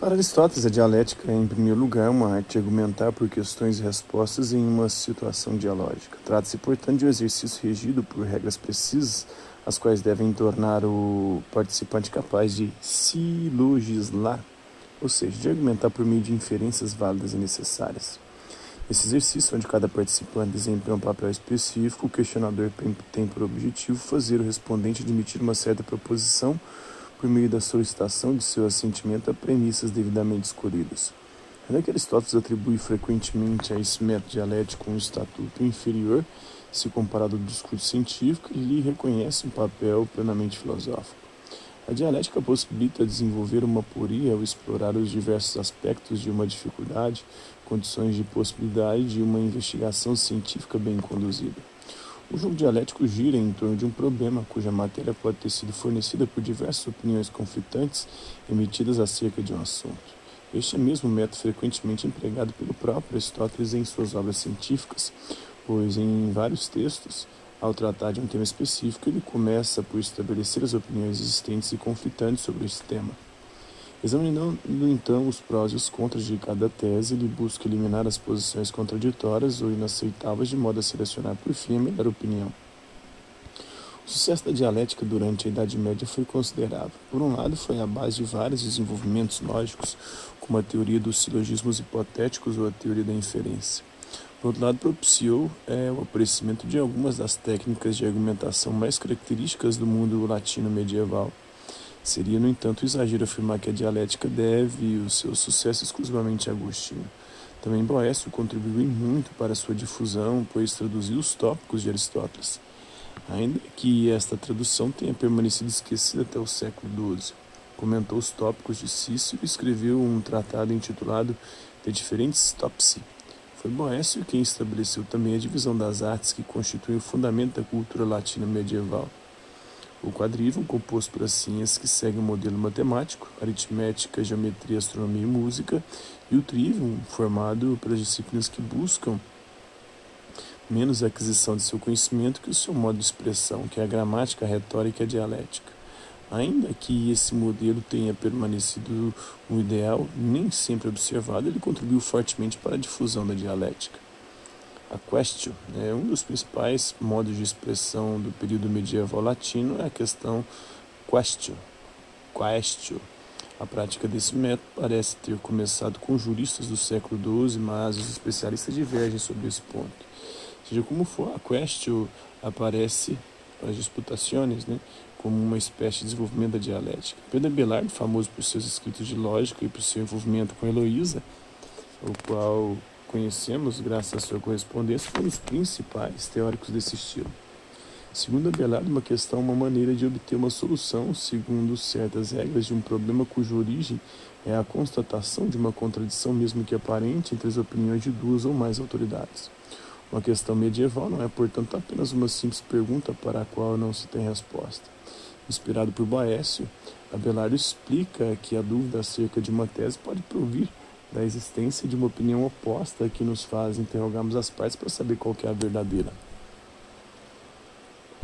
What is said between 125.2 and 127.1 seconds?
a divisão das artes que constitui o